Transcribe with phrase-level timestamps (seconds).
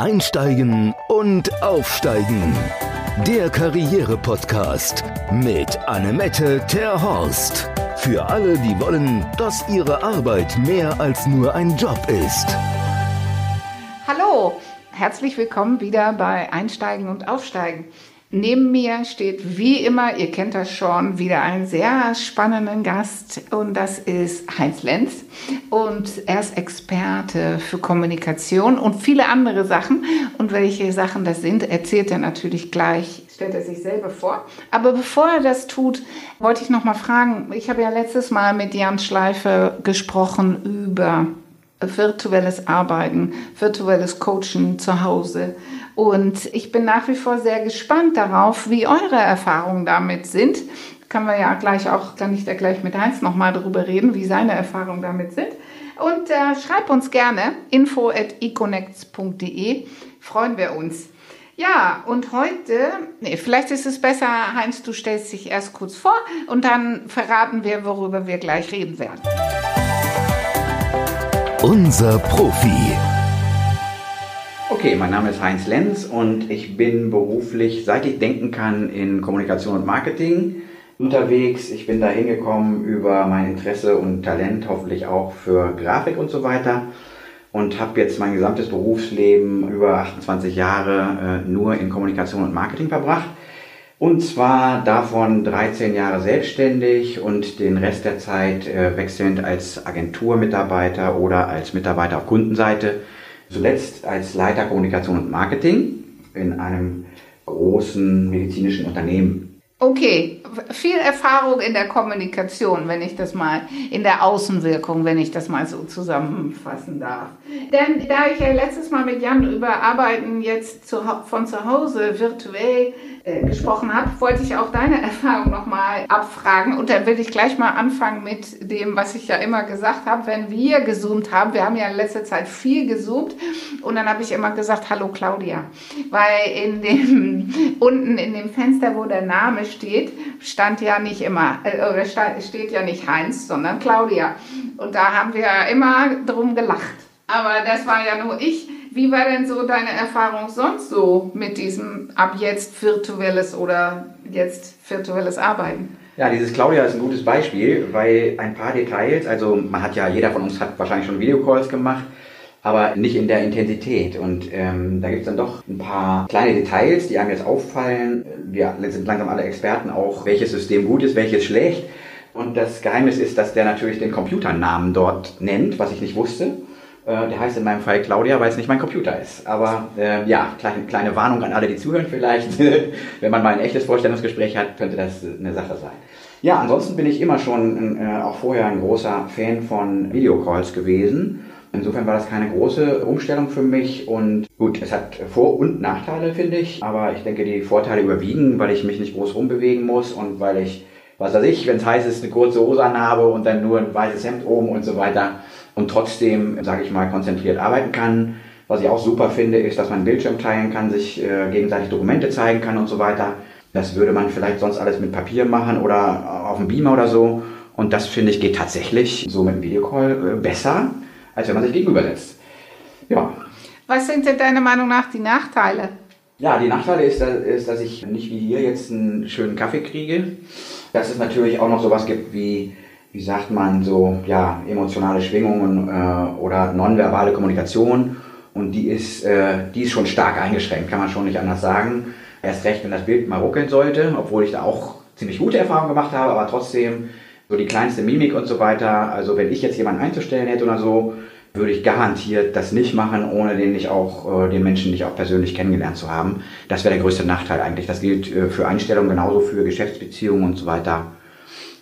[0.00, 2.56] Einsteigen und Aufsteigen.
[3.26, 7.68] Der Karriere-Podcast mit Annemette Terhorst.
[7.98, 12.46] Für alle, die wollen, dass ihre Arbeit mehr als nur ein Job ist.
[14.06, 14.58] Hallo,
[14.90, 17.84] herzlich willkommen wieder bei Einsteigen und Aufsteigen.
[18.32, 23.74] Neben mir steht wie immer, ihr kennt das schon, wieder einen sehr spannenden Gast und
[23.74, 25.24] das ist Heinz Lenz.
[25.68, 30.04] Und er ist Experte für Kommunikation und viele andere Sachen.
[30.38, 34.44] Und welche Sachen das sind, erzählt er natürlich gleich, stellt er sich selber vor.
[34.70, 36.00] Aber bevor er das tut,
[36.38, 41.26] wollte ich noch mal fragen, ich habe ja letztes Mal mit Jan Schleife gesprochen über
[41.80, 45.56] virtuelles Arbeiten, virtuelles Coaching zu Hause
[46.00, 50.56] und ich bin nach wie vor sehr gespannt darauf, wie eure Erfahrungen damit sind.
[51.10, 54.24] Kann wir ja gleich auch, kann ich da gleich mit Heinz nochmal darüber reden, wie
[54.24, 55.48] seine Erfahrungen damit sind.
[55.98, 59.88] Und äh, schreib uns gerne info at econnects.de.
[60.20, 61.10] Freuen wir uns.
[61.56, 66.16] Ja, und heute, nee, vielleicht ist es besser, Heinz, du stellst dich erst kurz vor
[66.46, 69.20] und dann verraten wir, worüber wir gleich reden werden.
[71.60, 73.19] Unser Profi.
[74.80, 79.20] Okay, mein Name ist Heinz Lenz und ich bin beruflich, seit ich denken kann, in
[79.20, 80.62] Kommunikation und Marketing
[80.98, 81.68] unterwegs.
[81.68, 86.42] Ich bin da hingekommen über mein Interesse und Talent, hoffentlich auch für Grafik und so
[86.42, 86.84] weiter.
[87.52, 92.88] Und habe jetzt mein gesamtes Berufsleben über 28 Jahre äh, nur in Kommunikation und Marketing
[92.88, 93.28] verbracht.
[93.98, 101.18] Und zwar davon 13 Jahre selbstständig und den Rest der Zeit äh, wechselnd als Agenturmitarbeiter
[101.18, 103.00] oder als Mitarbeiter auf Kundenseite
[103.50, 107.06] Zuletzt als Leiter Kommunikation und Marketing in einem
[107.46, 109.50] großen medizinischen Unternehmen.
[109.82, 115.30] Okay, viel Erfahrung in der Kommunikation, wenn ich das mal, in der Außenwirkung, wenn ich
[115.30, 117.30] das mal so zusammenfassen darf.
[117.72, 122.20] Denn da ich ja letztes Mal mit Jan über Arbeiten jetzt zu, von zu Hause
[122.20, 126.78] virtuell äh, gesprochen habe, wollte ich auch deine Erfahrung nochmal abfragen.
[126.78, 130.26] Und dann will ich gleich mal anfangen mit dem, was ich ja immer gesagt habe,
[130.26, 131.52] wenn wir gezoomt haben.
[131.52, 133.34] Wir haben ja in letzter Zeit viel gezoomt.
[133.82, 135.64] Und dann habe ich immer gesagt, hallo Claudia.
[136.10, 141.58] Weil in dem, unten in dem Fenster, wo der Name steht, stand ja nicht immer,
[141.64, 144.34] äh, oder steht ja nicht Heinz, sondern Claudia.
[144.78, 146.94] Und da haben wir immer drum gelacht.
[147.26, 148.68] Aber das war ja nur ich.
[148.92, 154.74] Wie war denn so deine Erfahrung sonst so mit diesem ab jetzt virtuelles oder jetzt
[154.88, 155.96] virtuelles Arbeiten?
[156.16, 160.08] Ja, dieses Claudia ist ein gutes Beispiel, weil ein paar Details, also man hat ja,
[160.08, 162.04] jeder von uns hat wahrscheinlich schon Videocalls gemacht,
[162.62, 164.18] aber nicht in der Intensität.
[164.18, 168.24] Und ähm, da gibt es dann doch ein paar kleine Details, die einem jetzt auffallen.
[168.46, 171.84] Wir sind langsam alle Experten auch, welches System gut ist, welches schlecht.
[172.34, 176.56] Und das Geheimnis ist, dass der natürlich den Computernamen dort nennt, was ich nicht wusste.
[177.06, 179.46] Äh, der heißt in meinem Fall Claudia, weil es nicht mein Computer ist.
[179.46, 182.58] Aber äh, ja, kleine, kleine Warnung an alle, die zuhören vielleicht.
[183.20, 185.92] Wenn man mal ein echtes Vorstellungsgespräch hat, könnte das eine Sache sein.
[186.42, 191.44] Ja, ansonsten bin ich immer schon äh, auch vorher ein großer Fan von Videocalls gewesen.
[191.72, 196.34] Insofern war das keine große Umstellung für mich und gut, es hat Vor- und Nachteile,
[196.34, 200.12] finde ich, aber ich denke, die Vorteile überwiegen, weil ich mich nicht groß rumbewegen muss
[200.12, 200.84] und weil ich,
[201.18, 203.94] was weiß ich, wenn es heiß ist, eine kurze Hose anhabe und dann nur ein
[203.94, 205.36] weißes Hemd oben und so weiter
[205.74, 208.36] und trotzdem, sage ich mal, konzentriert arbeiten kann.
[208.68, 212.30] Was ich auch super finde, ist, dass man Bildschirm teilen kann, sich äh, gegenseitig Dokumente
[212.30, 213.34] zeigen kann und so weiter.
[213.72, 217.42] Das würde man vielleicht sonst alles mit Papier machen oder auf dem Beamer oder so.
[217.76, 220.90] Und das finde ich geht tatsächlich so mit dem Videocall äh, besser,
[221.34, 222.36] als wenn man sich gegenübersetzt.
[223.08, 223.32] Ja.
[223.86, 225.88] Was sind denn deiner Meinung nach die Nachteile?
[226.38, 230.36] Ja, die Nachteile ist, ist, dass ich nicht wie hier jetzt einen schönen Kaffee kriege.
[230.92, 232.76] Dass es natürlich auch noch sowas gibt wie
[233.12, 238.16] wie sagt man, so ja, emotionale Schwingungen äh, oder nonverbale Kommunikation.
[238.54, 242.14] Und die ist, äh, die ist schon stark eingeschränkt, kann man schon nicht anders sagen.
[242.42, 245.90] Erst recht, wenn das Bild mal ruckeln sollte, obwohl ich da auch ziemlich gute Erfahrungen
[245.90, 247.10] gemacht habe, aber trotzdem
[247.48, 249.12] so die kleinste Mimik und so weiter.
[249.12, 251.14] Also wenn ich jetzt jemanden einzustellen hätte oder so,
[251.52, 255.16] würde ich garantiert das nicht machen, ohne den nicht auch äh, den Menschen nicht auch
[255.16, 256.44] persönlich kennengelernt zu haben.
[256.68, 257.86] Das wäre der größte Nachteil eigentlich.
[257.86, 261.06] Das gilt äh, für Einstellungen genauso für Geschäftsbeziehungen und so weiter.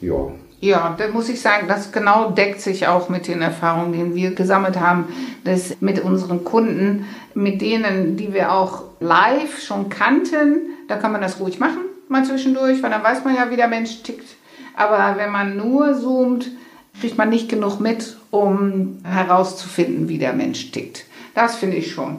[0.00, 4.14] Ja, ja, da muss ich sagen, das genau deckt sich auch mit den Erfahrungen, die
[4.14, 5.06] wir gesammelt haben,
[5.44, 11.20] dass mit unseren Kunden, mit denen, die wir auch live schon kannten, da kann man
[11.20, 11.78] das ruhig machen,
[12.08, 14.36] mal zwischendurch, weil dann weiß man ja, wie der Mensch tickt.
[14.74, 16.50] Aber wenn man nur zoomt,
[17.00, 21.04] kriegt man nicht genug mit, um herauszufinden, wie der Mensch tickt.
[21.34, 22.18] Das finde ich schon.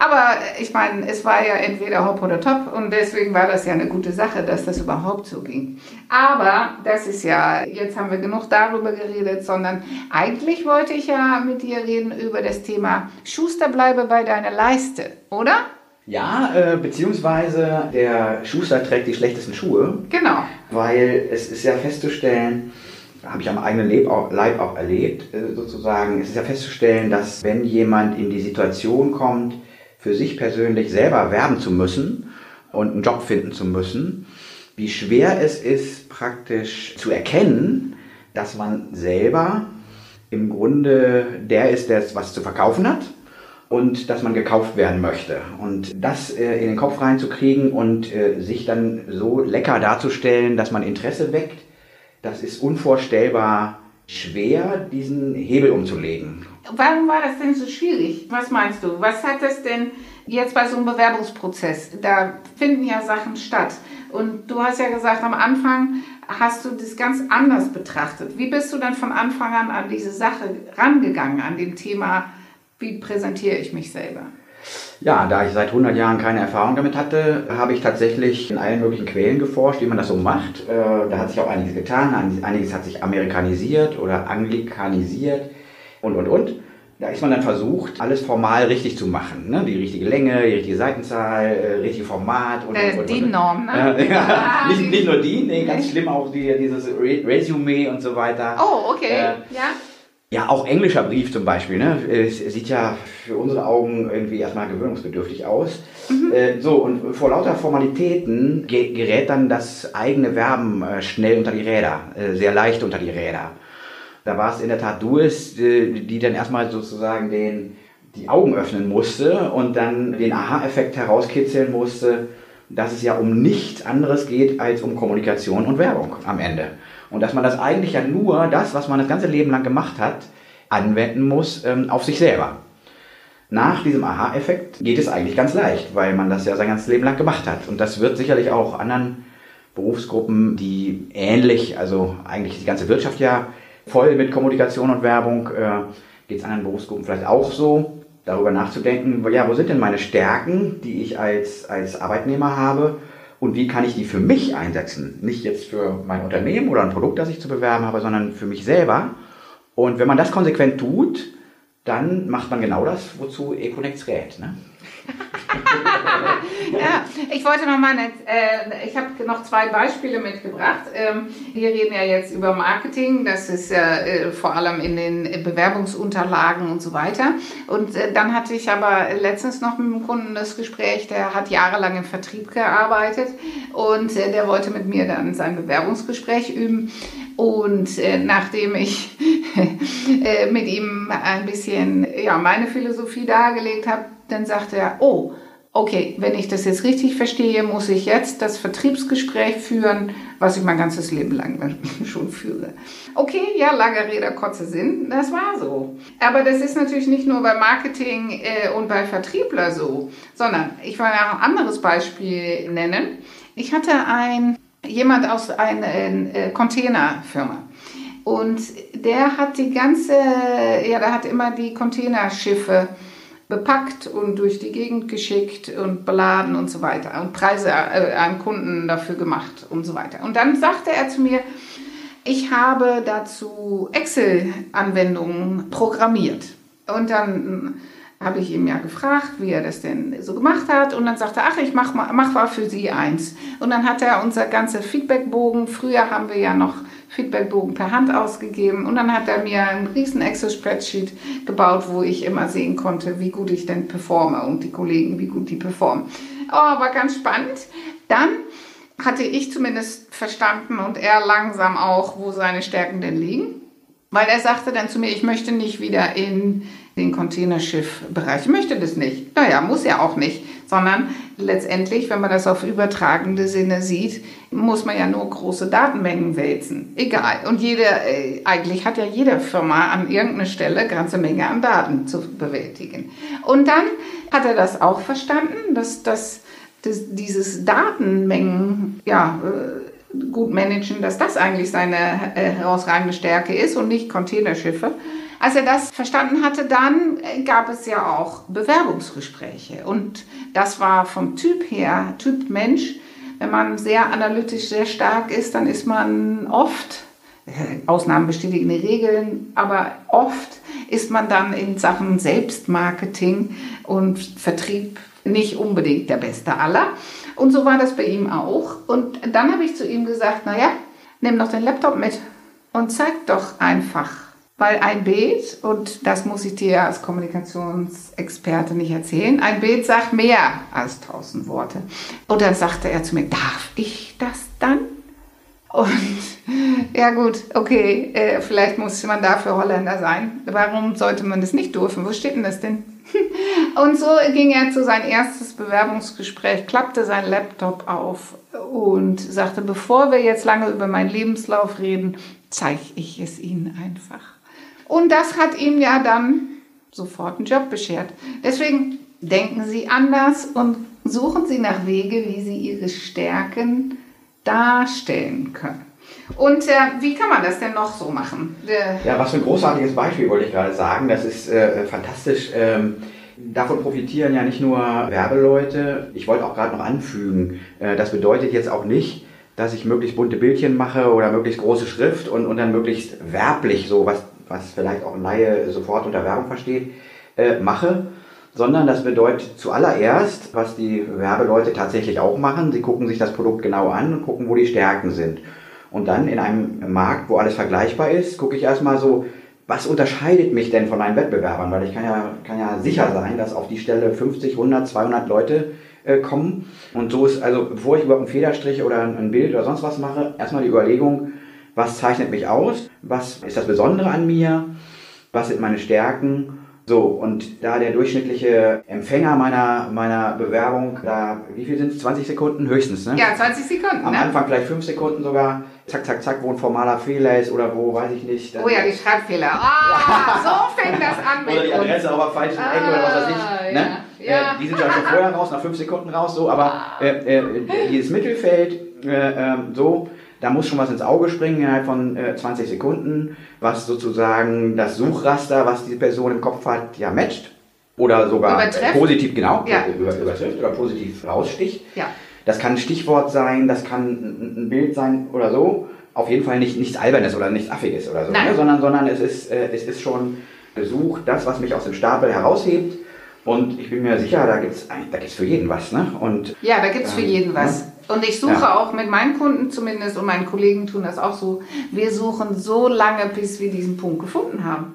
[0.00, 3.74] Aber ich meine, es war ja entweder hopp oder top und deswegen war das ja
[3.74, 5.78] eine gute Sache, dass das überhaupt so ging.
[6.08, 11.42] Aber das ist ja, jetzt haben wir genug darüber geredet, sondern eigentlich wollte ich ja
[11.44, 15.66] mit dir reden über das Thema Schuster bleibe bei deiner Leiste, oder?
[16.06, 19.98] Ja, äh, beziehungsweise der Schuster trägt die schlechtesten Schuhe.
[20.08, 20.44] Genau.
[20.70, 22.72] Weil es ist ja festzustellen,
[23.22, 23.90] habe ich am eigenen
[24.30, 29.12] Leib auch erlebt, äh, sozusagen, es ist ja festzustellen, dass wenn jemand in die Situation
[29.12, 29.56] kommt,
[30.00, 32.30] für sich persönlich selber werben zu müssen
[32.72, 34.26] und einen Job finden zu müssen,
[34.76, 37.94] wie schwer es ist, praktisch zu erkennen,
[38.32, 39.66] dass man selber
[40.30, 43.02] im Grunde der ist, der was zu verkaufen hat
[43.68, 45.40] und dass man gekauft werden möchte.
[45.60, 50.70] Und das äh, in den Kopf reinzukriegen und äh, sich dann so lecker darzustellen, dass
[50.70, 51.58] man Interesse weckt,
[52.22, 56.46] das ist unvorstellbar schwer, diesen Hebel umzulegen.
[56.64, 58.26] Warum war das denn so schwierig?
[58.30, 59.00] Was meinst du?
[59.00, 59.92] Was hat das denn
[60.26, 62.00] jetzt bei so einem Bewerbungsprozess?
[62.00, 63.74] Da finden ja Sachen statt.
[64.10, 68.36] Und du hast ja gesagt, am Anfang hast du das ganz anders betrachtet.
[68.36, 72.26] Wie bist du dann von Anfang an an diese Sache rangegangen, an dem Thema
[72.78, 74.22] wie präsentiere ich mich selber?
[75.00, 78.80] Ja, da ich seit 100 Jahren keine Erfahrung damit hatte, habe ich tatsächlich in allen
[78.80, 80.68] möglichen Quellen geforscht, wie man das so macht.
[80.68, 85.50] Äh, da hat sich auch einiges getan, einiges hat sich amerikanisiert oder anglikanisiert
[86.02, 86.54] und, und, und.
[86.98, 89.48] Da ist man dann versucht, alles formal richtig zu machen.
[89.48, 89.64] Ne?
[89.66, 93.64] Die richtige Länge, die richtige Seitenzahl, äh, richtige Format und, äh, und, und Die Norm,
[93.64, 93.96] ne?
[93.98, 98.14] Äh, ja, nicht, nicht, nur die, nee, ganz schlimm auch die, dieses Resümee und so
[98.14, 98.54] weiter.
[98.60, 99.70] Oh, okay, äh, ja.
[100.32, 101.78] Ja, auch englischer Brief zum Beispiel.
[101.78, 102.06] Ne?
[102.08, 105.82] Es sieht ja für unsere Augen irgendwie erstmal gewöhnungsbedürftig aus.
[106.08, 106.32] Mhm.
[106.32, 111.62] Äh, so, und vor lauter Formalitäten gerät dann das eigene Werben äh, schnell unter die
[111.62, 113.52] Räder, äh, sehr leicht unter die Räder.
[114.24, 117.76] Da war es in der Tat du es, die dann erstmal sozusagen den,
[118.14, 122.28] die Augen öffnen musste und dann den Aha-Effekt herauskitzeln musste,
[122.68, 126.72] dass es ja um nichts anderes geht als um Kommunikation und Werbung am Ende.
[127.10, 129.98] Und dass man das eigentlich ja nur, das, was man das ganze Leben lang gemacht
[129.98, 130.26] hat,
[130.68, 132.58] anwenden muss ähm, auf sich selber.
[133.50, 137.02] Nach diesem Aha-Effekt geht es eigentlich ganz leicht, weil man das ja sein ganzes Leben
[137.02, 137.66] lang gemacht hat.
[137.66, 139.24] Und das wird sicherlich auch anderen
[139.74, 143.48] Berufsgruppen, die ähnlich, also eigentlich die ganze Wirtschaft ja
[143.86, 145.82] voll mit Kommunikation und Werbung, äh,
[146.28, 150.80] geht es anderen Berufsgruppen vielleicht auch so, darüber nachzudenken, ja, wo sind denn meine Stärken,
[150.82, 152.96] die ich als, als Arbeitnehmer habe
[153.40, 155.18] und wie kann ich die für mich einsetzen?
[155.22, 158.46] Nicht jetzt für mein Unternehmen oder ein Produkt, das ich zu bewerben habe, sondern für
[158.46, 159.14] mich selber.
[159.74, 161.24] Und wenn man das konsequent tut,
[161.90, 164.38] dann macht man genau das, wozu Econex rät.
[164.38, 164.54] Ne?
[166.72, 170.84] ja, ich wollte noch mal, äh, ich habe noch zwei Beispiele mitgebracht.
[170.94, 175.42] Ähm, wir reden ja jetzt über Marketing, das ist ja äh, vor allem in den
[175.42, 177.34] Bewerbungsunterlagen und so weiter.
[177.66, 181.50] Und äh, dann hatte ich aber letztens noch mit einem Kunden das Gespräch, der hat
[181.50, 183.30] jahrelang im Vertrieb gearbeitet
[183.72, 186.92] und äh, der wollte mit mir dann sein Bewerbungsgespräch üben.
[187.36, 189.16] Und äh, nachdem ich
[190.50, 195.34] mit ihm ein bisschen ja, meine Philosophie dargelegt habe, dann sagte er, oh,
[195.72, 200.64] okay, wenn ich das jetzt richtig verstehe, muss ich jetzt das Vertriebsgespräch führen, was ich
[200.64, 202.74] mein ganzes Leben lang schon führe.
[203.14, 205.96] Okay, ja, lange Rede, kurzer Sinn, das war so.
[206.18, 210.98] Aber das ist natürlich nicht nur bei Marketing äh, und bei Vertriebler so, sondern ich
[210.98, 213.18] will auch ein anderes Beispiel nennen.
[213.54, 217.64] Ich hatte ein, jemand aus einer äh, Containerfirma.
[218.24, 218.60] Und
[218.94, 222.88] der hat die ganze, ja, der hat immer die Containerschiffe
[223.50, 228.38] bepackt und durch die Gegend geschickt und beladen und so weiter und Preise äh, an
[228.38, 230.24] Kunden dafür gemacht und so weiter.
[230.24, 231.40] Und dann sagte er zu mir,
[232.24, 236.44] ich habe dazu Excel-Anwendungen programmiert.
[236.86, 237.80] Und dann
[238.22, 240.94] habe ich ihm ja gefragt, wie er das denn so gemacht hat.
[240.94, 243.34] Und dann sagte er, ach, ich mach mal, mach mal für Sie eins.
[243.58, 246.74] Und dann hat er unser ganzer Feedbackbogen, früher haben wir ja noch
[247.10, 252.24] Feedbackbogen per Hand ausgegeben und dann hat er mir ein riesen Excel-Spreadsheet gebaut, wo ich
[252.24, 256.04] immer sehen konnte, wie gut ich denn performe und die Kollegen, wie gut die performen.
[256.48, 257.66] Oh, war ganz spannend.
[258.06, 258.28] Dann
[259.04, 263.60] hatte ich zumindest verstanden und er langsam auch, wo seine Stärken denn liegen.
[264.12, 268.42] Weil er sagte dann zu mir, ich möchte nicht wieder in den Containerschiffbereich.
[268.42, 269.34] Ich möchte das nicht.
[269.36, 270.42] Naja, muss ja auch nicht.
[270.66, 276.36] Sondern letztendlich, wenn man das auf übertragende Sinne sieht, muss man ja nur große Datenmengen
[276.36, 276.92] wälzen.
[276.96, 277.40] Egal.
[277.48, 282.06] Und jede, äh, eigentlich hat ja jede Firma an irgendeiner Stelle ganze Menge an Daten
[282.06, 283.10] zu bewältigen.
[283.42, 283.84] Und dann
[284.30, 286.40] hat er das auch verstanden, dass, dass,
[286.82, 289.90] dass dieses Datenmengen, ja, äh,
[290.32, 291.96] gut managen, dass das eigentlich seine
[292.34, 294.92] äh, herausragende Stärke ist und nicht Containerschiffe.
[295.40, 299.84] Als er das verstanden hatte, dann äh, gab es ja auch Bewerbungsgespräche.
[299.86, 302.96] Und das war vom Typ her, Typ Mensch,
[303.38, 307.04] wenn man sehr analytisch sehr stark ist, dann ist man oft,
[307.46, 310.58] äh, Ausnahmen bestätigen die Regeln, aber oft
[310.90, 316.88] ist man dann in Sachen Selbstmarketing und Vertrieb nicht unbedingt der beste aller.
[317.34, 318.76] Und so war das bei ihm auch.
[318.86, 320.72] Und dann habe ich zu ihm gesagt, naja,
[321.22, 322.18] nimm doch den Laptop mit
[322.74, 324.29] und zeig doch einfach.
[324.60, 330.12] Weil ein Bild, und das muss ich dir als Kommunikationsexperte nicht erzählen, ein Bild sagt
[330.12, 331.80] mehr als tausend Worte.
[332.28, 334.80] Und dann sagte er zu mir, darf ich das dann?
[335.72, 335.88] Und
[336.94, 340.42] ja gut, okay, äh, vielleicht muss man dafür Holländer sein.
[340.44, 342.04] Warum sollte man das nicht dürfen?
[342.04, 342.84] Wo steht denn das denn?
[343.82, 348.34] Und so ging er zu sein erstes Bewerbungsgespräch, klappte sein Laptop auf
[348.70, 352.18] und sagte, bevor wir jetzt lange über meinen Lebenslauf reden,
[352.50, 354.39] zeige ich es Ihnen einfach.
[354.90, 356.48] Und das hat ihm ja dann
[356.90, 358.08] sofort einen Job beschert.
[358.42, 363.98] Deswegen denken Sie anders und suchen Sie nach Wege, wie Sie Ihre Stärken
[364.42, 365.86] darstellen können.
[366.36, 368.56] Und äh, wie kann man das denn noch so machen?
[368.66, 371.06] Der ja, was für ein großartiges Beispiel wollte ich gerade sagen.
[371.06, 372.50] Das ist äh, fantastisch.
[372.52, 372.96] Ähm,
[373.36, 376.10] davon profitieren ja nicht nur Werbeleute.
[376.14, 380.16] Ich wollte auch gerade noch anfügen, äh, das bedeutet jetzt auch nicht, dass ich möglichst
[380.16, 384.72] bunte Bildchen mache oder möglichst große Schrift und, und dann möglichst werblich so, was, was
[384.72, 386.92] vielleicht auch ein Laie sofort unter Werbung versteht,
[387.36, 388.04] äh, mache
[388.54, 393.62] sondern das bedeutet zuallererst, was die Werbeleute tatsächlich auch machen, sie gucken sich das Produkt
[393.62, 395.40] genau an und gucken, wo die Stärken sind.
[395.90, 399.26] Und dann in einem Markt, wo alles vergleichbar ist, gucke ich erstmal so,
[399.66, 401.70] was unterscheidet mich denn von meinen Wettbewerbern?
[401.70, 405.28] Weil ich kann ja, kann ja sicher sein, dass auf die Stelle 50, 100, 200
[405.28, 405.72] Leute
[406.04, 406.68] äh, kommen.
[406.92, 409.98] Und so ist, also bevor ich überhaupt einen Federstrich oder ein Bild oder sonst was
[409.98, 411.32] mache, erstmal die Überlegung,
[411.74, 412.90] was zeichnet mich aus?
[413.02, 414.66] Was ist das Besondere an mir?
[415.32, 416.60] Was sind meine Stärken?
[416.90, 422.00] So, und da der durchschnittliche Empfänger meiner, meiner Bewerbung, da, wie viel sind es?
[422.00, 423.14] 20 Sekunden höchstens, ne?
[423.16, 424.04] Ja, 20 Sekunden.
[424.04, 424.18] Am ne?
[424.18, 425.62] Anfang vielleicht 5 Sekunden sogar.
[425.86, 428.56] Zack, zack, zack, wo ein formaler Fehler ist oder wo, weiß ich nicht.
[428.56, 429.50] oh ja, die Schreibfehler.
[429.52, 433.02] Ah, so fängt das an mit Oder die Adresse auf der falschen ah, Ecke oder
[433.04, 433.74] was weiß ich.
[433.74, 433.86] Ne?
[434.18, 434.34] Ja.
[434.34, 437.04] Äh, die sind ja schon vorher raus, nach 5 Sekunden raus, so, aber ah.
[437.04, 437.42] äh, äh,
[437.88, 440.10] dieses Mittelfeld, äh, ähm, so,
[440.40, 444.96] da muss schon was ins Auge springen innerhalb von äh, 20 Sekunden, was sozusagen das
[444.96, 447.52] Suchraster, was die Person im Kopf hat, ja matcht.
[447.96, 448.94] Oder sogar übertrifft.
[448.94, 449.84] positiv, genau, ja.
[449.86, 451.82] über, übertrifft oder positiv raussticht.
[451.94, 452.06] Ja.
[452.46, 454.08] Das kann ein Stichwort sein, das kann
[454.56, 455.88] ein Bild sein oder so.
[456.14, 458.38] Auf jeden Fall nicht nichts Albernes oder nichts Affiges oder so, ne?
[458.56, 460.38] sondern, sondern es, ist, äh, es ist schon
[460.74, 462.98] gesucht, das, was mich aus dem Stapel heraushebt.
[463.44, 465.92] Und ich bin mir sicher, da gibt es da gibt's für jeden was.
[465.92, 466.06] Ne?
[466.20, 467.89] Und, ja, da gibt es für ähm, jeden was.
[468.10, 468.76] Und ich suche ja.
[468.76, 471.62] auch mit meinen Kunden zumindest und meinen Kollegen tun das auch so.
[471.90, 474.94] Wir suchen so lange, bis wir diesen Punkt gefunden haben.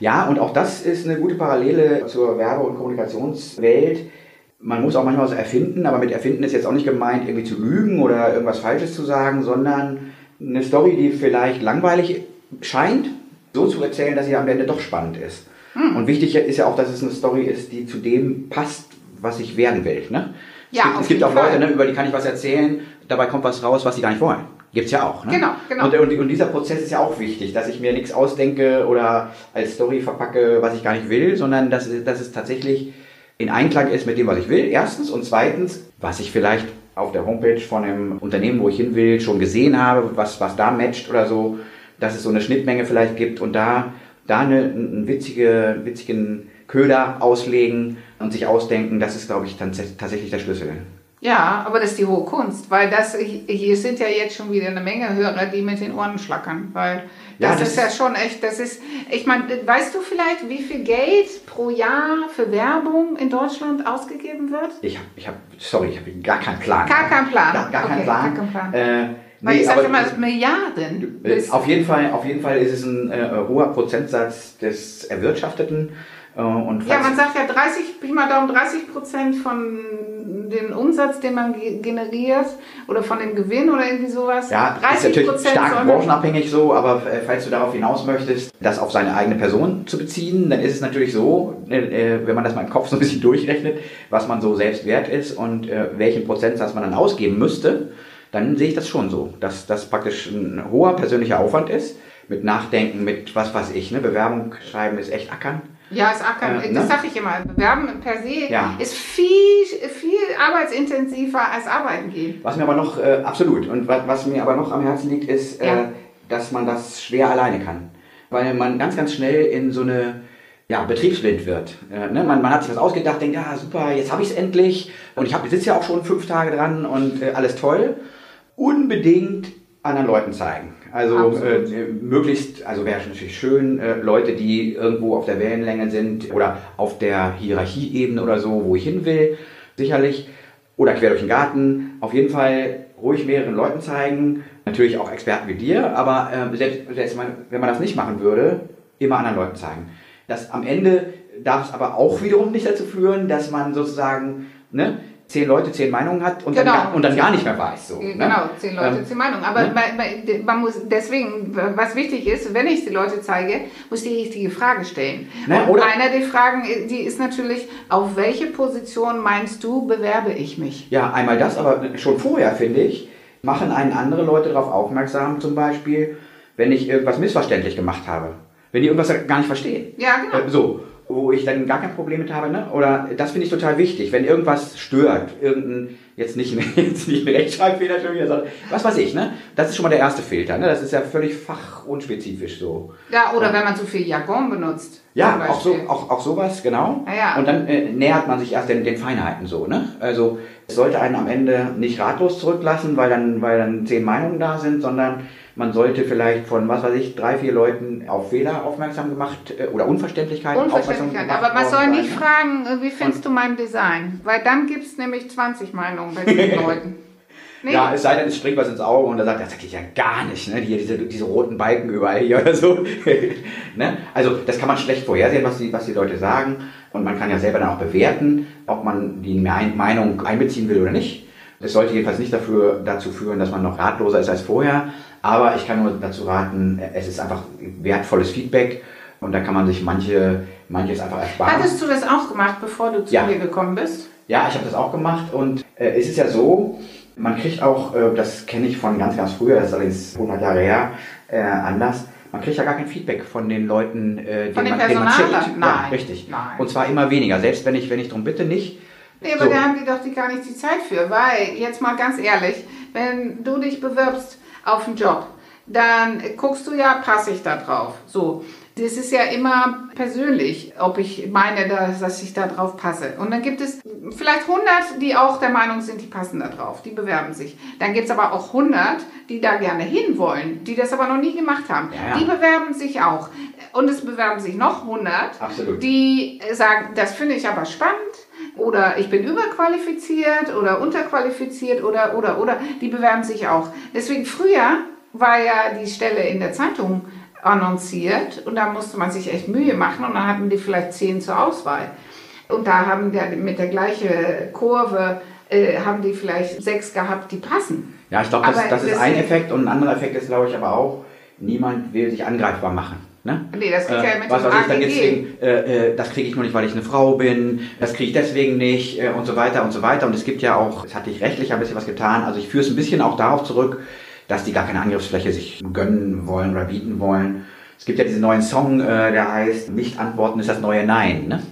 [0.00, 4.10] Ja, und auch das ist eine gute Parallele zur Werbe- und Kommunikationswelt.
[4.58, 7.44] Man muss auch manchmal was erfinden, aber mit erfinden ist jetzt auch nicht gemeint, irgendwie
[7.44, 12.22] zu lügen oder irgendwas Falsches zu sagen, sondern eine Story, die vielleicht langweilig
[12.62, 13.10] scheint,
[13.52, 15.46] so zu erzählen, dass sie am Ende doch spannend ist.
[15.74, 15.96] Hm.
[15.96, 18.90] Und wichtig ist ja auch, dass es eine Story ist, die zu dem passt,
[19.20, 20.04] was ich werden will.
[20.10, 20.34] Ne?
[20.70, 23.26] Ja, es gibt, es gibt auch Leute, ne, über die kann ich was erzählen, dabei
[23.26, 24.44] kommt was raus, was sie gar nicht wollen.
[24.72, 25.24] Gibt es ja auch.
[25.24, 25.32] Ne?
[25.32, 25.86] Genau, genau.
[25.86, 29.30] Und, und, und, dieser Prozess ist ja auch wichtig, dass ich mir nichts ausdenke oder
[29.52, 32.92] als Story verpacke, was ich gar nicht will, sondern dass, dass es tatsächlich
[33.36, 35.10] in Einklang ist mit dem, was ich will, erstens.
[35.10, 39.20] Und zweitens, was ich vielleicht auf der Homepage von einem Unternehmen, wo ich hin will,
[39.20, 41.58] schon gesehen habe, was, was da matcht oder so,
[41.98, 43.92] dass es so eine Schnittmenge vielleicht gibt und da,
[44.26, 49.72] da eine, einen witzige, witzigen Köder auslegen und sich ausdenken, das ist, glaube ich, dann
[49.98, 50.72] tatsächlich der Schlüssel.
[51.20, 54.68] Ja, aber das ist die hohe Kunst, weil das hier sind ja jetzt schon wieder
[54.68, 57.02] eine Menge Hörer, die mit den Ohren schlackern, weil
[57.38, 60.62] das, ja, das ist ja schon echt, das ist, ich meine, weißt du vielleicht, wie
[60.62, 64.70] viel Geld pro Jahr für Werbung in Deutschland ausgegeben wird?
[64.80, 66.88] Ich habe, ich hab, sorry, ich habe gar keinen Plan.
[66.88, 67.52] Gar keinen Plan.
[67.52, 68.22] Gar, gar okay, keinen Plan.
[68.22, 68.74] Gar keinen Plan.
[68.74, 69.08] Äh,
[69.42, 71.24] weil nee, ich sage immer, Milliarden.
[71.50, 75.90] Auf jeden, Fall, auf jeden Fall ist es ein äh, hoher Prozentsatz des Erwirtschafteten.
[76.36, 79.78] Äh, und ja, man sagt ja 30, Pi mal Daumen, 30 Prozent von
[80.50, 82.46] dem Umsatz, den man generiert
[82.88, 84.50] oder von dem Gewinn oder irgendwie sowas.
[84.50, 88.78] Ja, 30 ist natürlich stark branchenabhängig so, aber äh, falls du darauf hinaus möchtest, das
[88.78, 92.54] auf seine eigene Person zu beziehen, dann ist es natürlich so, äh, wenn man das
[92.54, 93.78] mal im Kopf so ein bisschen durchrechnet,
[94.10, 97.92] was man so selbst wert ist und welchen Prozentsatz man dann ausgeben müsste,
[98.32, 101.96] dann sehe ich das schon so, dass das praktisch ein hoher persönlicher Aufwand ist,
[102.28, 103.98] mit Nachdenken, mit was weiß ich, ne?
[103.98, 105.62] Bewerbung schreiben ist echt ackern.
[105.90, 106.60] Ja, ist Ackern.
[106.60, 106.88] Äh, das ne?
[106.88, 107.40] sage ich immer.
[107.44, 108.74] Bewerben per se ja.
[108.78, 112.40] ist viel, viel arbeitsintensiver als arbeiten gehen.
[112.42, 115.28] Was mir aber noch, äh, absolut, und was, was, mir aber noch am Herzen liegt,
[115.28, 115.80] ist, äh, ja.
[115.82, 115.86] äh,
[116.28, 117.90] dass man das schwer alleine kann.
[118.30, 120.22] weil man ganz, ganz schnell in so eine
[120.68, 121.74] ja, betriebsblind wird.
[121.92, 122.22] Äh, ne?
[122.22, 125.26] man, man hat sich was ausgedacht, denkt, ja super, jetzt habe ich es endlich und
[125.26, 127.96] ich sitze ja auch schon fünf Tage dran und äh, alles toll.
[128.54, 129.48] Unbedingt
[129.82, 130.74] anderen Leuten zeigen.
[130.92, 136.32] Also äh, möglichst, also wäre natürlich schön, äh, Leute, die irgendwo auf der Wellenlänge sind
[136.32, 139.38] oder auf der Hierarchieebene oder so, wo ich hin will,
[139.76, 140.28] sicherlich.
[140.76, 141.98] Oder quer durch den Garten.
[142.00, 144.44] Auf jeden Fall ruhig mehreren Leuten zeigen.
[144.64, 147.18] Natürlich auch Experten wie dir, aber äh, selbst, selbst
[147.50, 148.60] wenn man das nicht machen würde,
[148.98, 149.90] immer anderen Leuten zeigen.
[150.26, 154.98] Das am Ende darf es aber auch wiederum nicht dazu führen, dass man sozusagen ne,
[155.30, 156.72] zehn Leute zehn Meinungen hat und, genau.
[156.72, 157.88] dann, und dann gar nicht mehr weiß.
[157.88, 158.14] So, ne?
[158.14, 159.44] Genau, zehn Leute, ähm, zehn Meinungen.
[159.44, 159.72] Aber ne?
[159.74, 163.60] man, man, muss deswegen, was wichtig ist, wenn ich die Leute zeige,
[163.90, 165.28] muss die richtige Frage stellen.
[165.46, 165.64] Ne?
[165.68, 170.90] Und einer der Fragen, die ist natürlich, auf welche Position meinst du, bewerbe ich mich?
[170.90, 173.08] Ja, einmal das, aber schon vorher, finde ich,
[173.42, 176.18] machen einen andere Leute darauf aufmerksam, zum Beispiel,
[176.56, 178.34] wenn ich irgendwas missverständlich gemacht habe.
[178.72, 179.94] Wenn die irgendwas gar nicht verstehen.
[179.96, 180.44] Ja, genau.
[180.44, 182.68] Äh, so wo ich dann gar kein Problem mit habe, ne?
[182.72, 187.34] Oder das finde ich total wichtig, wenn irgendwas stört, irgendein, jetzt nicht, jetzt nicht ein
[187.34, 189.32] Rechtschreibfehler schon wieder, sondern was weiß ich, ne?
[189.56, 190.66] Das ist schon mal der erste Filter, ne?
[190.66, 192.94] Das ist ja völlig fachunspezifisch so.
[193.10, 193.52] Ja, oder ja.
[193.54, 195.02] wenn man zu viel Jargon benutzt.
[195.14, 197.04] Ja, auch, so, auch, auch sowas, genau.
[197.06, 197.38] Ja, ja.
[197.38, 199.88] Und dann äh, nähert man sich erst den, den Feinheiten so, ne?
[199.98, 200.38] Also
[200.68, 204.58] es sollte einen am Ende nicht ratlos zurücklassen, weil dann, weil dann zehn Meinungen da
[204.58, 205.22] sind, sondern
[205.56, 209.66] man sollte vielleicht von, was weiß ich, drei, vier Leuten auf Fehler aufmerksam gemacht äh,
[209.66, 210.62] oder Unverständlichkeiten.
[210.62, 214.20] Unverständlichkeiten, aber man soll nicht fragen, wie findest du mein Design?
[214.24, 216.96] Weil dann gibt es nämlich 20 Meinungen bei den Leuten.
[217.62, 217.74] Nee.
[217.74, 219.80] Ja, es sei denn, es springt was ins Auge und er sagt, das geht ja
[219.94, 220.60] gar nicht, ne?
[220.60, 222.86] Hier, diese, diese roten Balken überall hier oder so.
[223.76, 223.98] ne?
[224.14, 226.56] Also das kann man schlecht vorhersehen, was die, was die Leute sagen.
[226.92, 230.90] Und man kann ja selber dann auch bewerten, ob man die Meinung einbeziehen will oder
[230.90, 231.26] nicht.
[231.60, 234.94] Das sollte jedenfalls nicht dafür, dazu führen, dass man noch ratloser ist als vorher.
[235.22, 237.42] Aber ich kann nur dazu raten, es ist einfach
[237.82, 238.82] wertvolles Feedback
[239.20, 241.52] und da kann man sich manche, manches einfach ersparen.
[241.52, 243.26] Hattest du das auch gemacht, bevor du zu ja.
[243.26, 244.08] mir gekommen bist?
[244.28, 246.78] Ja, ich habe das auch gemacht und äh, es ist ja so,
[247.16, 250.40] man kriegt auch, äh, das kenne ich von ganz, ganz früher, das ist allerdings 100
[250.40, 250.90] Jahre her,
[251.28, 254.94] äh, anders, man kriegt ja gar kein Feedback von den Leuten, äh, von den man,
[254.94, 255.58] man schickt.
[255.58, 255.60] Nein.
[255.60, 256.28] Ja, richtig.
[256.30, 256.58] Nein.
[256.58, 258.78] Und zwar immer weniger, selbst wenn ich, wenn ich darum bitte, nicht.
[259.20, 259.50] Nee, aber so.
[259.50, 262.64] da haben die doch die gar nicht die Zeit für, weil, jetzt mal ganz ehrlich,
[262.92, 265.26] wenn du dich bewirbst auf einen Job,
[265.66, 267.94] dann guckst du ja, passe ich da drauf.
[268.06, 268.44] So.
[268.76, 273.14] Das ist ja immer persönlich, ob ich meine, dass ich da drauf passe.
[273.18, 273.80] Und dann gibt es
[274.16, 277.58] vielleicht 100, die auch der Meinung sind, die passen da drauf, die bewerben sich.
[277.78, 281.36] Dann gibt es aber auch 100, die da gerne hinwollen, die das aber noch nie
[281.36, 281.90] gemacht haben.
[281.92, 282.18] Ja, ja.
[282.18, 283.28] Die bewerben sich auch.
[283.72, 285.82] Und es bewerben sich noch 100, Absolut.
[285.82, 287.98] die sagen, das finde ich aber spannend
[288.60, 293.68] oder ich bin überqualifiziert oder unterqualifiziert oder, oder, oder, die bewerben sich auch.
[293.94, 294.78] Deswegen früher
[295.12, 297.02] war ja die Stelle in der Zeitung
[297.42, 301.20] annonciert und da musste man sich echt Mühe machen und dann hatten die vielleicht zehn
[301.20, 301.90] zur Auswahl.
[302.48, 307.36] Und da haben die mit der gleichen Kurve äh, haben die vielleicht sechs gehabt, die
[307.36, 307.98] passen.
[308.10, 310.54] Ja, ich glaube, das, das ist ein Effekt und ein anderer Effekt ist, glaube ich,
[310.54, 311.04] aber auch,
[311.38, 313.09] niemand will sich angreifbar machen.
[313.22, 313.44] Ne?
[313.58, 316.34] Nee, das kriegt äh, ja mit was, was ich dann deswegen, äh, das kriege ich
[316.34, 319.36] nur nicht, weil ich eine Frau bin, das kriege ich deswegen nicht äh, und so
[319.36, 320.06] weiter und so weiter.
[320.06, 322.24] Und es gibt ja auch, es hat sich rechtlich ein bisschen was getan.
[322.24, 323.82] Also ich führe es ein bisschen auch darauf zurück,
[324.26, 327.44] dass die gar keine Angriffsfläche sich gönnen wollen oder bieten wollen.
[327.78, 331.28] Es gibt ja diesen neuen Song, äh, der heißt Nicht antworten ist das neue Nein.
[331.28, 331.42] Ne?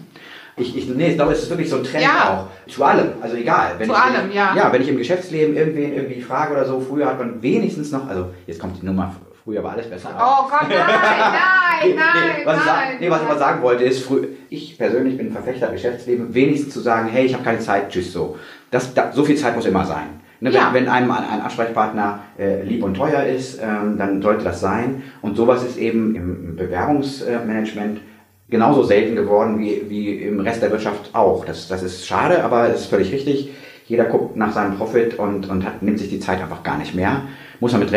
[0.57, 2.49] Ich, ich, nee, ich glaube, es ist wirklich so ein Trend ja.
[2.49, 2.71] auch.
[2.73, 3.75] Zu allem, also egal.
[3.77, 4.55] Wenn Zu ich, allem, ja.
[4.57, 8.09] Ja, wenn ich im Geschäftsleben irgendwen irgendwie frage oder so, früher hat man wenigstens noch,
[8.09, 9.15] also jetzt kommt die Nummer
[9.49, 10.11] Früher war alles besser.
[10.15, 12.89] Oh Gott, nein, nein, nein, nee, was nein.
[12.93, 16.35] Ich, nee, was ich mal sagen wollte, ist, früh, ich persönlich bin ein Verfechter Geschäftsleben,
[16.35, 18.37] wenigstens zu sagen, hey, ich habe keine Zeit, tschüss so.
[18.71, 20.21] Das, da, so viel Zeit muss immer sein.
[20.41, 20.69] Ne, ja.
[20.75, 25.03] wenn, wenn, einem ein Ansprechpartner äh, lieb und teuer ist, ähm, dann sollte das sein.
[25.23, 28.03] Und sowas ist eben im Bewerbungsmanagement
[28.51, 31.47] genauso selten geworden wie, wie im Rest der Wirtschaft auch.
[31.47, 33.51] Das, das ist schade, aber es ist völlig richtig.
[33.87, 36.95] Jeder guckt nach seinem Profit und, und hat, nimmt sich die Zeit einfach gar nicht
[36.95, 37.23] mehr.
[37.61, 37.91] Muss man mit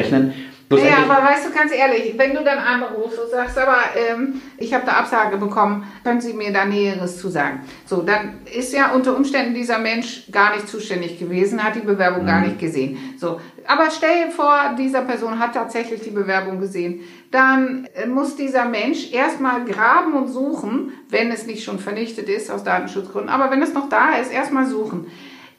[0.78, 4.74] Ja, aber weißt du, ganz ehrlich, wenn du dann anrufst und sagst, aber ähm, ich
[4.74, 7.62] habe eine Absage bekommen, können Sie mir da Näheres zu sagen?
[7.86, 12.24] So, dann ist ja unter Umständen dieser Mensch gar nicht zuständig gewesen, hat die Bewerbung
[12.24, 12.28] mhm.
[12.28, 13.16] gar nicht gesehen.
[13.18, 17.02] So, aber stell dir vor, dieser Person hat tatsächlich die Bewerbung gesehen.
[17.32, 22.50] Dann äh, muss dieser Mensch erstmal graben und suchen, wenn es nicht schon vernichtet ist
[22.50, 23.30] aus Datenschutzgründen.
[23.30, 25.08] Aber wenn es noch da ist, erstmal suchen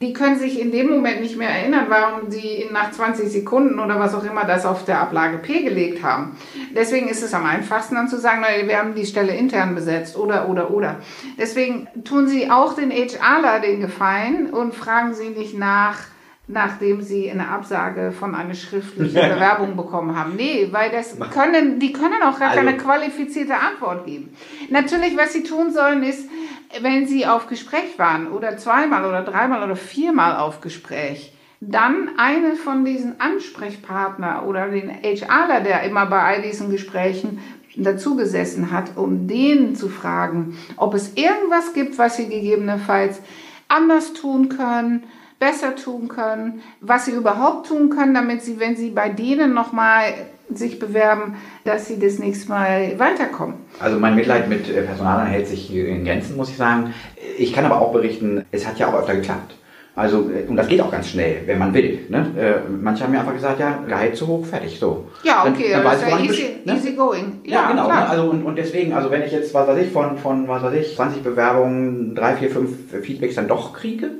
[0.03, 3.99] die können sich in dem Moment nicht mehr erinnern, warum sie nach 20 Sekunden oder
[3.99, 6.37] was auch immer das auf der Ablage P gelegt haben.
[6.75, 10.49] Deswegen ist es am einfachsten dann zu sagen, wir haben die Stelle intern besetzt oder,
[10.49, 10.97] oder, oder.
[11.37, 15.97] Deswegen tun Sie auch den HRler den Gefallen und fragen Sie nicht nach,
[16.45, 20.35] nachdem sie eine Absage von einer schriftlichen Bewerbung bekommen haben.
[20.35, 24.35] Nee, weil das können, die können auch gar Also- keine qualifizierte Antwort geben.
[24.69, 26.27] Natürlich, was sie tun sollen, ist,
[26.81, 32.55] wenn sie auf Gespräch waren oder zweimal oder dreimal oder viermal auf Gespräch, dann eine
[32.55, 37.39] von diesen Ansprechpartner oder den HRler, der immer bei all diesen Gesprächen
[37.75, 43.21] dazugesessen hat, um den zu fragen, ob es irgendwas gibt, was sie gegebenenfalls
[43.67, 45.03] anders tun können,
[45.43, 50.13] besser tun können, was sie überhaupt tun können, damit sie, wenn sie bei denen nochmal
[50.53, 53.55] sich bewerben, dass sie das nächste Mal weiterkommen.
[53.79, 56.93] Also mein Mitleid mit äh, Personalern hält sich in Grenzen, muss ich sagen.
[57.37, 59.55] Ich kann aber auch berichten, es hat ja auch öfter geklappt.
[59.95, 61.99] Also, äh, und das geht auch ganz schnell, wenn man will.
[62.09, 62.25] Ne?
[62.37, 65.09] Äh, Manche haben mir einfach gesagt, ja, Gehalt zu hoch, fertig, so.
[65.23, 66.75] Ja, Dann- okay, dann weiß das ist ja easy, ne?
[66.75, 67.41] easy going.
[67.43, 67.85] Ja, genau.
[67.85, 68.01] klar.
[68.01, 68.09] Ne?
[68.09, 70.73] Also und, und deswegen, also wenn ich jetzt, was weiß ich, von, von was weiß
[70.73, 74.11] ich, 20 Bewerbungen, drei, vier, fünf Feedbacks dann doch kriege,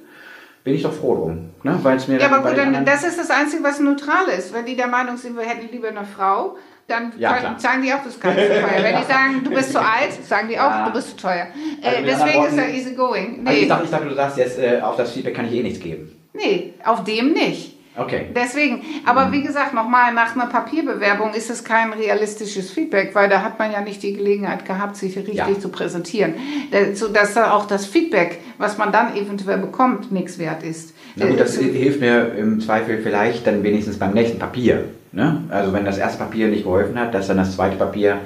[0.64, 1.50] bin ich doch froh drum.
[1.64, 1.78] Ne?
[1.84, 4.54] Weil es mir Ja, aber gut, dann, das ist das Einzige, was neutral ist.
[4.54, 6.56] Wenn die der Meinung sind, wir hätten lieber eine Frau,
[6.88, 8.84] dann Ja, können- sagen die auch, das nicht so teuer.
[8.84, 10.86] Wenn die sagen, du bist zu alt, sagen die auch, Ja.
[10.88, 11.48] du bist zu teuer.
[11.82, 13.42] Also Äh, mit deswegen anderen ist er Worten- easy going.
[13.46, 15.54] Also ich, Nee, dachte, ich dachte, du sagst jetzt, äh, auf das Feedback kann ich
[15.54, 16.12] eh nichts geben.
[16.34, 17.73] nee, auf dem nicht.
[17.96, 18.26] Okay.
[18.36, 19.32] Deswegen, aber Mhm.
[19.34, 23.72] wie gesagt, nochmal, nach einer Papierbewerbung ist es kein realistisches Feedback, weil da hat man
[23.72, 25.60] ja nicht die Gelegenheit gehabt, sich richtig Ja.
[25.60, 26.34] zu präsentieren.
[26.72, 30.94] Da- Sodass da auch das Feedback, was man dann eventuell bekommt, nichts wert ist.
[31.16, 34.86] Na gut, das Äh, hilft mir im Zweifel vielleicht dann wenigstens beim nächsten Papier.
[35.12, 35.44] Ne?
[35.50, 38.18] Also wenn das erste Papier nicht geholfen hat, dass dann das zweite Papier,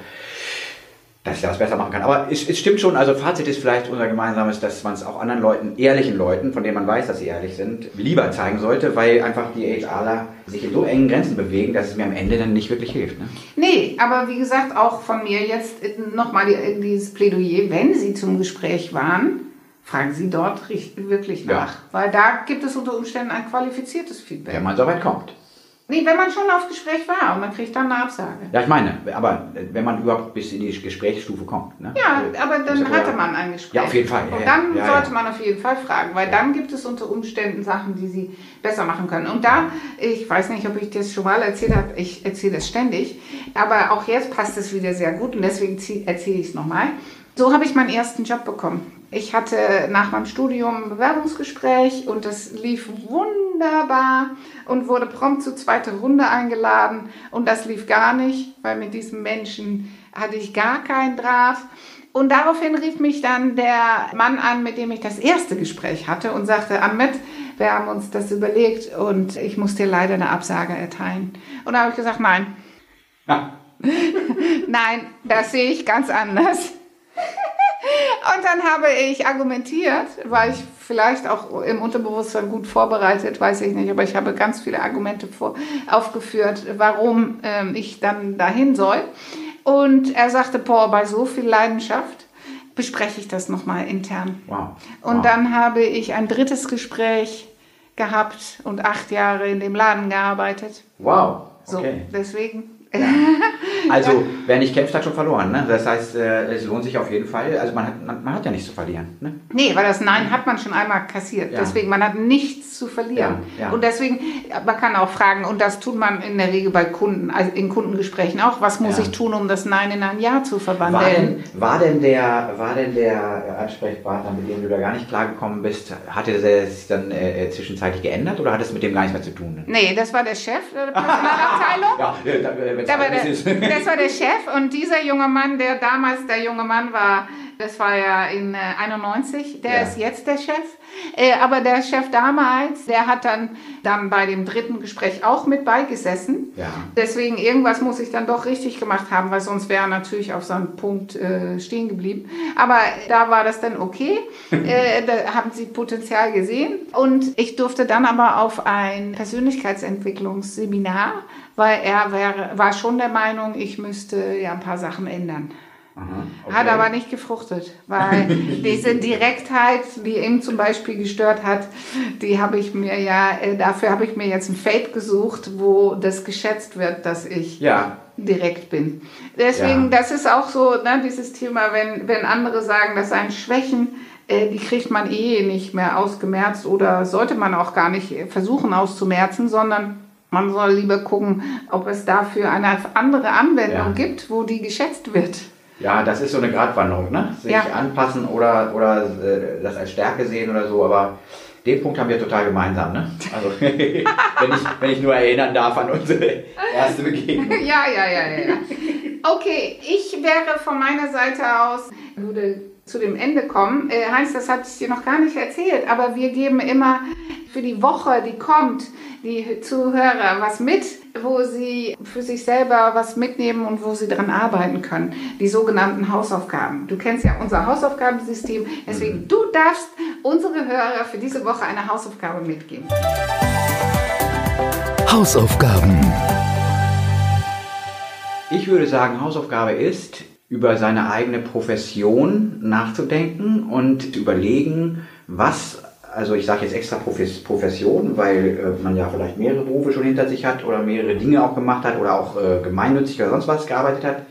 [1.28, 2.02] dass ich das besser machen kann.
[2.02, 5.20] Aber es, es stimmt schon, also Fazit ist vielleicht unser gemeinsames, dass man es auch
[5.20, 8.96] anderen Leuten, ehrlichen Leuten, von denen man weiß, dass sie ehrlich sind, lieber zeigen sollte,
[8.96, 12.38] weil einfach die HRler sich in so engen Grenzen bewegen, dass es mir am Ende
[12.38, 13.20] dann nicht wirklich hilft.
[13.20, 13.28] Ne?
[13.56, 15.76] Nee, aber wie gesagt, auch von mir jetzt
[16.16, 19.42] nochmal die, dieses Plädoyer, wenn Sie zum Gespräch waren,
[19.84, 20.62] fragen Sie dort
[20.96, 21.54] wirklich Ja.
[21.54, 21.78] nach.
[21.92, 24.56] Weil da gibt es unter Umständen ein qualifiziertes Feedback.
[24.56, 25.34] Wenn man so weit kommt.
[25.90, 28.50] Nee, wenn man schon auf Gespräch war und man kriegt dann eine Absage.
[28.52, 31.80] Ja, ich meine, aber wenn man überhaupt bis in die Gesprächsstufe kommt.
[31.80, 31.94] Ne?
[31.96, 33.74] Ja, aber dann ist hatte ja- man ein Gespräch.
[33.74, 34.24] Ja, auf jeden Fall.
[34.30, 34.46] Ja, Und ja.
[34.46, 34.92] dann Ja, ja.
[34.94, 38.36] sollte man auf jeden Fall fragen, weil dann gibt es unter Umständen Sachen, die sie
[38.62, 39.28] besser machen können.
[39.28, 42.68] Und da, ich weiß nicht, ob ich das schon mal erzählt habe, ich erzähle das
[42.68, 43.22] ständig,
[43.54, 46.88] aber auch jetzt passt es wieder sehr gut und deswegen erzähle ich es nochmal.
[47.36, 48.92] So habe ich meinen ersten Job bekommen.
[49.10, 54.32] Ich hatte nach meinem Studium ein Bewerbungsgespräch und das lief wunderbar
[54.66, 59.24] und wurde prompt zur zweiten Runde eingeladen und das lief gar nicht, weil mit diesem
[59.24, 61.58] Menschen hatte ich gar keinen Draht.
[62.12, 66.32] Und daraufhin rief mich dann der Mann an, mit dem ich das erste Gespräch hatte
[66.34, 67.14] und sagte, Anmet,
[67.58, 71.34] wir haben uns das überlegt und ich muss dir leider eine Absage erteilen.
[71.64, 72.58] Und da habe ich gesagt, nein,
[73.28, 73.54] Ja.
[74.68, 76.74] nein, das sehe ich ganz anders.
[78.36, 83.74] Und dann habe ich argumentiert, war ich vielleicht auch im Unterbewusstsein gut vorbereitet, weiß ich
[83.74, 85.56] nicht, aber ich habe ganz viele Argumente vor,
[85.90, 89.02] aufgeführt, warum ähm, ich dann dahin soll.
[89.64, 92.26] Und er sagte, boah, bei so viel Leidenschaft
[92.76, 94.42] bespreche ich das nochmal intern.
[94.48, 94.70] Wow.
[95.02, 95.24] Und wow.
[95.24, 97.48] dann habe ich ein drittes Gespräch
[97.98, 100.84] gehabt und acht Jahre in dem Laden gearbeitet.
[101.00, 101.48] Wow.
[101.66, 102.06] So, Okay.
[102.94, 103.42] Deswegen.
[103.90, 105.50] Also, wer nicht kämpft, hat schon verloren.
[105.54, 105.64] Ne?
[105.66, 107.58] Das heißt, äh, es lohnt sich auf jeden Fall.
[107.58, 109.16] Also, man hat, man, man hat ja nichts zu verlieren.
[109.22, 109.36] Ne?
[109.54, 111.54] Nee, weil das Nein hat man schon einmal kassiert.
[111.54, 111.60] Ja.
[111.62, 113.38] Deswegen, man hat nichts zu verlieren.
[113.58, 113.72] Ja, ja.
[113.72, 114.20] Und deswegen,
[114.66, 117.70] man kann auch fragen, und das tut man in der Regel bei Kunden, also in
[117.70, 119.04] Kundengesprächen auch, was muss Ja.
[119.06, 121.44] ich tun, um das Nein in ein Ja zu War verwandeln?
[121.54, 125.62] denn, war, denn der, war denn der Ansprechpartner, mit dem du da gar nicht klargekommen
[125.62, 129.14] bist, hatte der sich dann äh, zwischenzeitlich geändert oder hat es mit dem gar nichts
[129.14, 129.56] mehr zu tun?
[129.56, 129.64] Ne?
[129.66, 131.88] Nee, das war der Chef der Personalabteilung.
[132.00, 133.24] Ja, äh, da, wenn's Da war der,
[133.70, 137.80] das war der Chef und dieser junge Mann, der damals der junge Mann war, das
[137.80, 139.82] war ja in äh, 91, der Ja.
[139.82, 140.56] ist jetzt der Chef.
[141.16, 145.66] Äh, aber der Chef damals, der hat dann, dann bei dem dritten Gespräch auch mit
[145.66, 146.54] beigesessen.
[146.56, 146.68] Ja.
[146.96, 150.44] Deswegen, irgendwas muss ich dann doch richtig gemacht haben, weil sonst wäre er natürlich auf
[150.44, 152.30] so einem Punkt äh, stehen geblieben.
[152.56, 152.78] Aber
[153.10, 154.20] da war das dann okay.
[154.52, 156.74] äh, da haben sie Potenzial gesehen.
[156.94, 161.14] Und ich durfte dann aber auf ein Persönlichkeitsentwicklungsseminar,
[161.56, 165.52] weil er wäre, war schon der Meinung, ich müsste ja ein paar Sachen ändern.
[165.98, 166.70] Aha, Hat okay.
[166.70, 168.28] aber nicht gefruchtet, weil
[168.64, 171.68] diese Direktheit, die ihm zum Beispiel gestört hat,
[172.22, 175.96] die habe ich mir ja, äh, dafür habe ich mir jetzt ein Feld gesucht, wo
[175.96, 179.02] das geschätzt wird, dass ich Ja, direkt bin.
[179.38, 179.98] Deswegen, Ja.
[179.98, 183.88] das ist auch so, ne, dieses Thema, wenn, wenn andere sagen, das seien Schwächen,
[184.28, 188.72] äh, die kriegt man eh nicht mehr ausgemerzt oder sollte man auch gar nicht versuchen
[188.74, 189.98] auszumerzen, sondern
[190.30, 193.92] man soll lieber gucken, ob es dafür eine andere Anwendung Ja.
[193.94, 195.38] gibt, wo die geschätzt wird.
[195.80, 197.36] Ja, das ist so eine Gratwanderung, ne?
[197.42, 197.66] Sich Ja.
[197.74, 201.18] anpassen oder, oder äh, das als Stärke sehen oder so, aber
[201.66, 203.12] Den Punkt haben wir total gemeinsam, ne?
[203.36, 207.50] Also, wenn, ich, wenn ich nur erinnern darf an unsere erste Begegnung.
[207.66, 208.54] Ja, ja, ja, ja.
[209.36, 213.90] Okay, ich wäre von meiner Seite aus, würde zu dem Ende kommen.
[213.90, 217.02] Äh, Heinz, das hatte ich dir noch gar nicht erzählt, aber wir geben immer
[217.52, 218.86] für die Woche, die kommt,
[219.24, 220.86] die Zuhörer was mit,
[221.22, 225.14] wo sie für sich selber was mitnehmen und wo sie dran arbeiten können.
[225.40, 226.88] Die sogenannten Hausaufgaben.
[226.88, 229.28] Du kennst ja unser Hausaufgabensystem, deswegen mhm.
[229.28, 229.90] du darfst
[230.24, 232.88] unsere Hörer für diese Woche eine Hausaufgabe mitgeben.
[235.12, 236.00] Hausaufgaben.
[238.50, 240.17] Ich würde sagen, Hausaufgabe ist,
[240.50, 245.84] über seine eigene Profession nachzudenken und zu überlegen, was
[246.18, 250.28] also ich sage jetzt extra Profession, weil äh, man ja vielleicht mehrere Berufe schon hinter
[250.28, 253.68] sich hat oder mehrere Dinge auch gemacht hat oder auch äh, gemeinnützig oder sonst was
[253.68, 254.22] gearbeitet hat.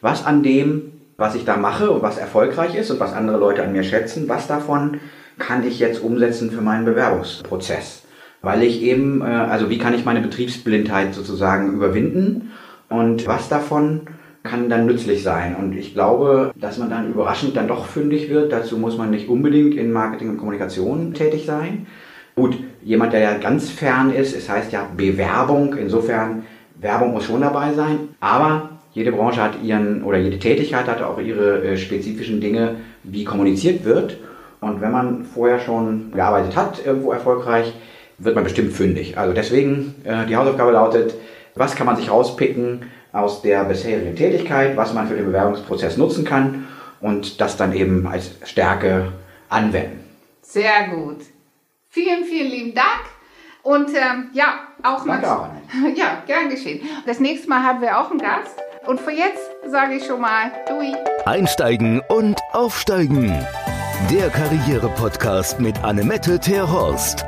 [0.00, 3.62] Was an dem, was ich da mache und was erfolgreich ist und was andere Leute
[3.62, 4.98] an mir schätzen, was davon
[5.38, 8.02] kann ich jetzt umsetzen für meinen Bewerbungsprozess?
[8.42, 12.50] Weil ich eben, äh, also wie kann ich meine Betriebsblindheit sozusagen überwinden
[12.88, 14.02] und was davon
[14.48, 15.54] kann dann nützlich sein.
[15.54, 18.52] Und ich glaube, dass man dann überraschend dann doch fündig wird.
[18.52, 21.86] Dazu muss man nicht unbedingt in Marketing und Kommunikation tätig sein.
[22.34, 25.74] Gut, jemand, der ja ganz fern ist, es heißt ja Bewerbung.
[25.76, 26.44] Insofern,
[26.80, 28.08] Werbung muss schon dabei sein.
[28.20, 33.24] Aber jede Branche hat ihren, oder jede Tätigkeit hat auch ihre äh, spezifischen Dinge, wie
[33.24, 34.16] kommuniziert wird.
[34.60, 37.72] Und wenn man vorher schon gearbeitet hat, irgendwo erfolgreich,
[38.18, 39.16] wird man bestimmt fündig.
[39.18, 41.14] Also deswegen, äh, die Hausaufgabe lautet,
[41.54, 42.82] was kann man sich rauspicken,
[43.18, 46.68] aus der bisherigen Tätigkeit, was man für den Bewerbungsprozess nutzen kann
[47.00, 49.12] und das dann eben als Stärke
[49.48, 50.04] anwenden.
[50.42, 51.18] Sehr gut.
[51.88, 53.04] Vielen, vielen lieben Dank.
[53.62, 55.48] Und ähm, ja, auch Danke auch,
[55.96, 56.80] Ja, gern geschehen.
[57.06, 58.56] Das nächste Mal haben wir auch einen Gast.
[58.86, 60.94] Und für jetzt sage ich schon mal, Dui.
[61.26, 63.28] Einsteigen und aufsteigen.
[64.10, 67.27] Der Karriere-Podcast mit Annemette Terhorst.